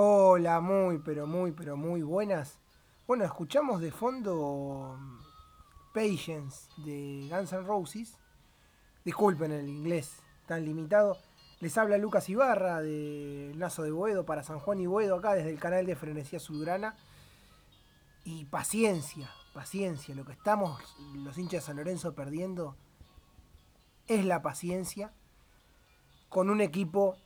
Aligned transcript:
Hola, 0.00 0.60
muy, 0.60 0.98
pero 0.98 1.26
muy, 1.26 1.50
pero 1.50 1.76
muy 1.76 2.02
buenas. 2.02 2.60
Bueno, 3.08 3.24
escuchamos 3.24 3.80
de 3.80 3.90
fondo 3.90 4.96
mm, 4.96 5.18
Patience 5.92 6.68
de 6.76 7.26
Guns 7.28 7.52
N' 7.52 7.62
Roses. 7.62 8.16
Disculpen 9.04 9.50
el 9.50 9.68
inglés 9.68 10.22
tan 10.46 10.64
limitado. 10.64 11.18
Les 11.58 11.76
habla 11.76 11.98
Lucas 11.98 12.28
Ibarra 12.28 12.80
de 12.80 13.52
Lazo 13.56 13.82
de 13.82 13.90
Boedo 13.90 14.24
para 14.24 14.44
San 14.44 14.60
Juan 14.60 14.78
y 14.78 14.86
Boedo 14.86 15.16
acá 15.16 15.34
desde 15.34 15.50
el 15.50 15.58
canal 15.58 15.84
de 15.84 15.96
Frenesía 15.96 16.36
Azulgrana. 16.36 16.94
Y 18.22 18.44
paciencia, 18.44 19.28
paciencia. 19.52 20.14
Lo 20.14 20.24
que 20.24 20.30
estamos 20.30 20.80
los 21.12 21.36
hinchas 21.38 21.64
de 21.64 21.66
San 21.66 21.76
Lorenzo 21.76 22.14
perdiendo 22.14 22.76
es 24.06 24.24
la 24.24 24.42
paciencia 24.42 25.12
con 26.28 26.50
un 26.50 26.60
equipo 26.60 27.16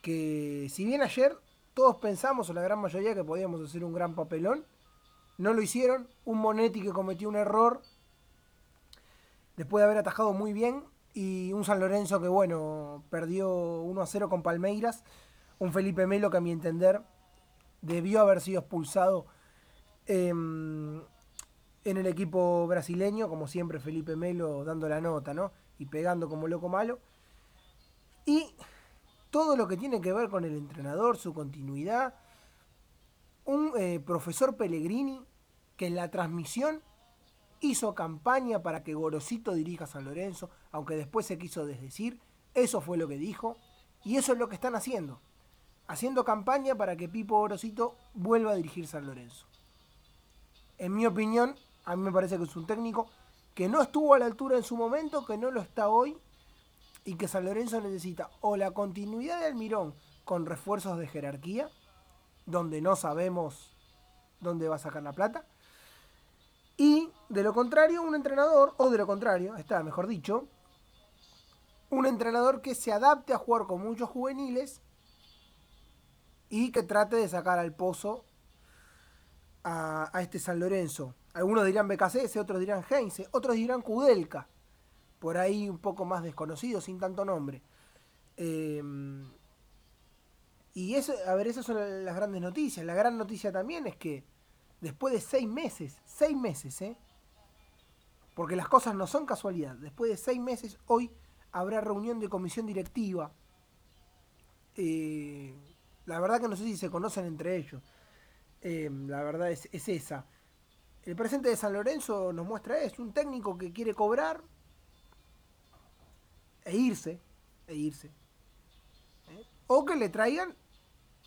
que 0.00 0.68
si 0.70 0.86
bien 0.86 1.02
ayer 1.02 1.36
todos 1.76 1.96
pensamos, 1.96 2.48
o 2.48 2.54
la 2.54 2.62
gran 2.62 2.78
mayoría, 2.78 3.14
que 3.14 3.22
podíamos 3.22 3.60
hacer 3.60 3.84
un 3.84 3.92
gran 3.92 4.14
papelón, 4.14 4.64
no 5.36 5.52
lo 5.52 5.60
hicieron. 5.60 6.08
Un 6.24 6.38
Monetti 6.38 6.80
que 6.80 6.88
cometió 6.88 7.28
un 7.28 7.36
error 7.36 7.82
después 9.58 9.82
de 9.82 9.84
haber 9.84 9.98
atajado 9.98 10.32
muy 10.32 10.54
bien 10.54 10.84
y 11.12 11.52
un 11.52 11.66
San 11.66 11.78
Lorenzo 11.78 12.18
que, 12.18 12.28
bueno, 12.28 13.04
perdió 13.10 13.82
1 13.82 14.00
a 14.00 14.06
0 14.06 14.30
con 14.30 14.42
Palmeiras. 14.42 15.04
Un 15.58 15.70
Felipe 15.70 16.06
Melo 16.06 16.30
que, 16.30 16.38
a 16.38 16.40
mi 16.40 16.50
entender, 16.50 17.02
debió 17.82 18.22
haber 18.22 18.40
sido 18.40 18.60
expulsado 18.60 19.26
em, 20.06 21.02
en 21.84 21.96
el 21.98 22.06
equipo 22.06 22.66
brasileño, 22.66 23.28
como 23.28 23.48
siempre 23.48 23.80
Felipe 23.80 24.16
Melo 24.16 24.64
dando 24.64 24.88
la 24.88 25.02
nota, 25.02 25.34
¿no? 25.34 25.52
Y 25.78 25.84
pegando 25.84 26.30
como 26.30 26.48
loco 26.48 26.70
malo. 26.70 27.00
Y 28.24 28.54
todo 29.30 29.56
lo 29.56 29.66
que 29.66 29.76
tiene 29.76 30.00
que 30.00 30.12
ver 30.12 30.28
con 30.28 30.44
el 30.44 30.56
entrenador, 30.56 31.16
su 31.16 31.34
continuidad. 31.34 32.14
Un 33.44 33.72
eh, 33.76 34.00
profesor 34.04 34.56
Pellegrini 34.56 35.20
que 35.76 35.86
en 35.86 35.96
la 35.96 36.10
transmisión 36.10 36.82
hizo 37.60 37.94
campaña 37.94 38.62
para 38.62 38.82
que 38.82 38.94
Gorosito 38.94 39.54
dirija 39.54 39.84
a 39.84 39.88
San 39.88 40.04
Lorenzo, 40.04 40.50
aunque 40.72 40.96
después 40.96 41.26
se 41.26 41.38
quiso 41.38 41.66
desdecir, 41.66 42.20
eso 42.54 42.80
fue 42.80 42.96
lo 42.96 43.08
que 43.08 43.18
dijo, 43.18 43.56
y 44.04 44.16
eso 44.16 44.32
es 44.32 44.38
lo 44.38 44.48
que 44.48 44.54
están 44.54 44.74
haciendo, 44.74 45.20
haciendo 45.86 46.24
campaña 46.24 46.74
para 46.74 46.96
que 46.96 47.08
Pipo 47.08 47.38
Gorosito 47.38 47.96
vuelva 48.14 48.52
a 48.52 48.56
dirigir 48.56 48.86
San 48.86 49.06
Lorenzo. 49.06 49.46
En 50.78 50.94
mi 50.94 51.06
opinión, 51.06 51.56
a 51.84 51.96
mí 51.96 52.02
me 52.02 52.12
parece 52.12 52.36
que 52.36 52.44
es 52.44 52.56
un 52.56 52.66
técnico 52.66 53.08
que 53.54 53.68
no 53.68 53.80
estuvo 53.80 54.14
a 54.14 54.18
la 54.18 54.26
altura 54.26 54.56
en 54.56 54.62
su 54.62 54.76
momento, 54.76 55.24
que 55.24 55.38
no 55.38 55.50
lo 55.50 55.62
está 55.62 55.88
hoy, 55.88 56.16
y 57.06 57.14
que 57.16 57.28
San 57.28 57.46
Lorenzo 57.46 57.80
necesita 57.80 58.30
o 58.42 58.56
la 58.56 58.72
continuidad 58.72 59.40
de 59.40 59.46
Almirón 59.46 59.94
con 60.24 60.44
refuerzos 60.44 60.98
de 60.98 61.06
jerarquía, 61.06 61.70
donde 62.44 62.82
no 62.82 62.96
sabemos 62.96 63.74
dónde 64.40 64.68
va 64.68 64.76
a 64.76 64.80
sacar 64.80 65.02
la 65.02 65.12
plata, 65.12 65.46
y 66.76 67.10
de 67.28 67.42
lo 67.42 67.54
contrario, 67.54 68.02
un 68.02 68.14
entrenador, 68.14 68.74
o 68.76 68.90
de 68.90 68.98
lo 68.98 69.06
contrario, 69.06 69.56
está 69.56 69.82
mejor 69.82 70.06
dicho, 70.08 70.48
un 71.88 72.06
entrenador 72.06 72.60
que 72.60 72.74
se 72.74 72.92
adapte 72.92 73.32
a 73.32 73.38
jugar 73.38 73.66
con 73.66 73.80
muchos 73.80 74.10
juveniles 74.10 74.82
y 76.48 76.72
que 76.72 76.82
trate 76.82 77.16
de 77.16 77.28
sacar 77.28 77.58
al 77.58 77.74
pozo 77.74 78.24
a, 79.64 80.10
este 80.20 80.38
San 80.38 80.60
Lorenzo. 80.60 81.14
Algunos 81.34 81.64
dirán 81.64 81.88
BKC, 81.88 82.36
otros 82.38 82.60
dirán 82.60 82.84
Heinze, 82.88 83.28
otros 83.32 83.56
dirán 83.56 83.82
Kudelka. 83.82 84.48
Por 85.18 85.38
ahí 85.38 85.68
un 85.68 85.78
poco 85.78 86.04
más 86.04 86.22
desconocido, 86.22 86.80
sin 86.80 86.98
tanto 86.98 87.24
nombre. 87.24 87.62
Em, 88.36 89.30
y 90.74 90.94
eso, 90.94 91.14
a 91.26 91.34
ver, 91.34 91.48
esas 91.48 91.64
son 91.64 92.04
las 92.04 92.16
grandes 92.16 92.42
noticias. 92.42 92.84
La 92.84 92.94
gran 92.94 93.16
noticia 93.16 93.50
también 93.50 93.86
es 93.86 93.96
que 93.96 94.24
después 94.80 95.14
de 95.14 95.20
seis 95.20 95.48
meses, 95.48 96.00
seis 96.04 96.36
meses, 96.36 96.80
¿eh? 96.82 96.98
Porque 98.34 98.56
las 98.56 98.68
cosas 98.68 98.94
no 98.94 99.06
son 99.06 99.24
casualidad. 99.24 99.74
Después 99.76 100.10
de 100.10 100.16
seis 100.18 100.38
meses, 100.38 100.78
hoy 100.86 101.10
habrá 101.52 101.80
reunión 101.80 102.20
de 102.20 102.28
comisión 102.28 102.66
directiva. 102.66 103.32
Eh, 104.76 105.54
la 106.04 106.20
verdad 106.20 106.40
que 106.40 106.48
no 106.48 106.56
sé 106.56 106.64
si 106.64 106.76
se 106.76 106.90
conocen 106.90 107.24
entre 107.24 107.56
ellos. 107.56 107.82
Eh, 108.60 108.90
la 109.06 109.22
verdad 109.22 109.50
es, 109.50 109.68
esa. 109.72 110.26
El 111.04 111.16
presente 111.16 111.48
de 111.48 111.56
San 111.56 111.72
Lorenzo 111.72 112.32
nos 112.32 112.46
muestra 112.46 112.80
es 112.80 112.98
un 112.98 113.12
técnico 113.12 113.56
que 113.56 113.72
quiere 113.72 113.94
cobrar 113.94 114.42
e 116.66 116.76
irse, 116.76 117.20
e 117.68 117.74
irse. 117.74 118.08
¿eh? 119.28 119.44
O 119.68 119.84
que 119.84 119.96
le 119.96 120.08
traigan 120.08 120.54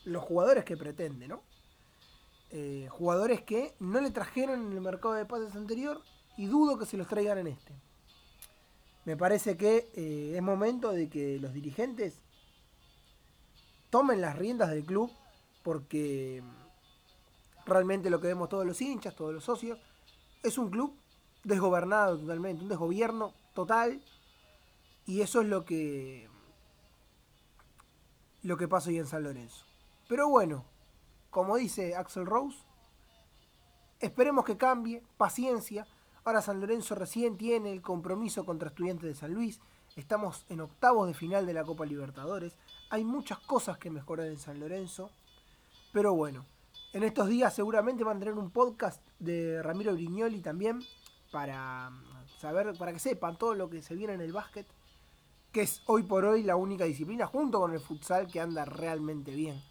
los 0.04 0.24
jugadores 0.24 0.66
que 0.66 0.78
pretende, 0.78 1.28
¿no? 1.28 1.42
Eh, 2.52 2.88
jugadores 2.90 3.42
que 3.42 3.74
no 3.80 4.02
le 4.02 4.12
trajeron 4.12 4.68
en 4.68 4.74
el 4.74 4.82
mercado 4.82 5.14
de 5.14 5.26
pases 5.26 5.56
anterior 5.56 6.02
y 6.38 6.48
dudo 6.48 6.78
que 6.78 6.86
se 6.86 6.98
los 6.98 7.08
traigan 7.08 7.38
en 7.38 7.48
este. 7.48 7.74
Me 9.06 9.16
parece 9.16 9.56
que 9.56 9.90
eh, 9.96 10.34
es 10.36 10.42
momento 10.42 10.92
de 10.92 11.10
que 11.10 11.40
los 11.40 11.54
dirigentes 11.54 12.22
tomen 13.90 14.20
las 14.22 14.38
riendas 14.38 14.70
del 14.70 14.84
club 14.84 15.12
porque 15.64 16.44
realmente 17.66 18.10
lo 18.10 18.20
que 18.20 18.28
vemos 18.28 18.50
todos 18.50 18.66
los 18.66 18.82
hinchas, 18.82 19.16
todos 19.16 19.34
los 19.34 19.44
socios, 19.44 19.80
es 20.44 20.58
un 20.58 20.70
club 20.70 20.96
desgobernado 21.44 22.18
totalmente, 22.18 22.64
un 22.64 22.70
desgobierno 22.70 23.34
total 23.54 24.02
y 25.10 25.22
eso 25.22 25.42
es 25.42 25.48
lo 25.48 25.66
que 25.66 26.30
lo 28.44 28.58
que 28.58 28.68
pasa 28.68 28.90
hoy 28.90 29.00
en 29.00 29.08
San 29.08 29.24
Lorenzo. 29.24 29.66
Pero 30.08 30.30
bueno, 30.30 30.66
como 31.32 31.58
dice 31.58 31.96
Axel 31.96 32.28
Rose, 32.28 32.60
esperemos 34.00 34.46
que 34.46 34.56
cambie, 34.56 35.02
paciencia. 35.18 35.88
Ahora 36.24 36.44
San 36.44 36.62
Lorenzo 36.62 36.94
recién 36.94 37.38
tiene 37.38 37.72
el 37.72 37.82
compromiso 37.82 38.46
contra 38.46 38.70
Estudiantes 38.70 39.10
de 39.10 39.16
San 39.16 39.34
Luis. 39.34 39.60
Estamos 39.96 40.46
en 40.48 40.62
octavos 40.62 41.08
de 41.08 41.16
final 41.16 41.48
de 41.48 41.54
la 41.56 41.64
Copa 41.64 41.88
Libertadores. 41.88 42.56
Hay 42.92 43.04
muchas 43.04 43.40
cosas 43.40 43.80
que 43.80 43.90
mejorar 43.90 44.28
en 44.28 44.38
San 44.38 44.60
Lorenzo. 44.60 45.10
Pero 45.92 46.14
bueno, 46.14 46.46
en 46.94 47.02
estos 47.02 47.30
días 47.30 47.56
seguramente 47.56 48.04
van 48.04 48.18
a 48.18 48.20
tener 48.20 48.36
un 48.36 48.52
podcast 48.52 49.02
de 49.18 49.64
Ramiro 49.64 49.94
Brignoli 49.94 50.42
también 50.42 50.84
para 51.32 51.92
saber, 52.38 52.78
para 52.78 52.94
que 52.94 53.00
sepan 53.00 53.38
todo 53.38 53.56
lo 53.56 53.72
que 53.72 53.82
se 53.82 53.96
viene 53.96 54.14
en 54.14 54.22
el 54.22 54.34
básquet, 54.34 54.68
que 55.52 55.62
es 55.62 55.82
hoy 55.86 56.04
por 56.04 56.26
hoy 56.26 56.44
la 56.44 56.56
única 56.56 56.86
disciplina 56.86 57.26
junto 57.26 57.60
con 57.60 57.74
el 57.74 57.80
futsal 57.80 58.28
que 58.28 58.40
anda 58.40 58.66
realmente 58.66 59.32
bien. 59.32 59.62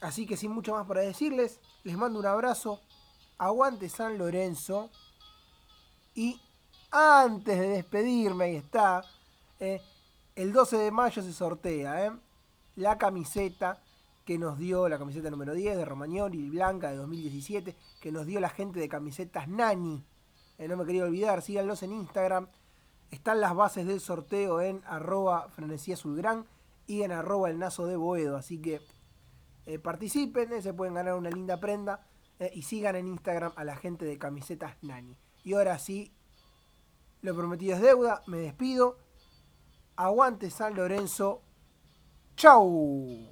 Así 0.00 0.26
que 0.26 0.36
sin 0.36 0.50
mucho 0.50 0.74
más 0.74 0.86
para 0.86 1.00
decirles, 1.00 1.60
les 1.84 1.96
mando 1.96 2.18
un 2.18 2.26
abrazo. 2.26 2.80
Aguante 3.38 3.88
San 3.88 4.18
Lorenzo. 4.18 4.90
Y 6.14 6.40
antes 6.90 7.58
de 7.58 7.68
despedirme, 7.68 8.44
ahí 8.44 8.56
está. 8.56 9.04
Eh, 9.60 9.80
el 10.34 10.52
12 10.52 10.76
de 10.76 10.90
mayo 10.90 11.22
se 11.22 11.32
sortea 11.32 12.06
eh, 12.06 12.12
la 12.76 12.98
camiseta 12.98 13.80
que 14.24 14.38
nos 14.38 14.58
dio, 14.58 14.88
la 14.88 14.98
camiseta 14.98 15.30
número 15.30 15.54
10 15.54 15.76
de 15.76 15.84
Romagnoli, 15.84 16.50
blanca 16.50 16.90
de 16.90 16.96
2017, 16.96 17.76
que 18.00 18.12
nos 18.12 18.26
dio 18.26 18.40
la 18.40 18.48
gente 18.48 18.80
de 18.80 18.88
camisetas 18.88 19.48
Nani. 19.48 20.04
Eh, 20.58 20.68
no 20.68 20.76
me 20.76 20.84
quería 20.84 21.04
olvidar, 21.04 21.42
síganlos 21.42 21.82
en 21.82 21.92
Instagram. 21.92 22.48
Están 23.12 23.42
las 23.42 23.54
bases 23.54 23.86
del 23.86 24.00
sorteo 24.00 24.62
en 24.62 24.82
arroba 24.86 25.46
y 26.86 27.02
en 27.02 27.12
arroba 27.12 27.50
el 27.50 27.58
nazo 27.58 27.86
de 27.86 27.96
Boedo. 27.96 28.38
Así 28.38 28.60
que 28.60 28.80
eh, 29.66 29.78
participen, 29.78 30.50
eh, 30.54 30.62
se 30.62 30.72
pueden 30.72 30.94
ganar 30.94 31.14
una 31.14 31.28
linda 31.28 31.60
prenda 31.60 32.06
eh, 32.38 32.50
y 32.54 32.62
sigan 32.62 32.96
en 32.96 33.06
Instagram 33.06 33.52
a 33.54 33.64
la 33.64 33.76
gente 33.76 34.06
de 34.06 34.18
camisetas 34.18 34.76
Nani. 34.80 35.18
Y 35.44 35.52
ahora 35.52 35.78
sí, 35.78 36.10
lo 37.20 37.36
prometido 37.36 37.76
es 37.76 37.82
deuda, 37.82 38.22
me 38.26 38.38
despido. 38.38 38.96
Aguante 39.94 40.50
San 40.50 40.74
Lorenzo. 40.74 41.42
¡Chau! 42.34 43.28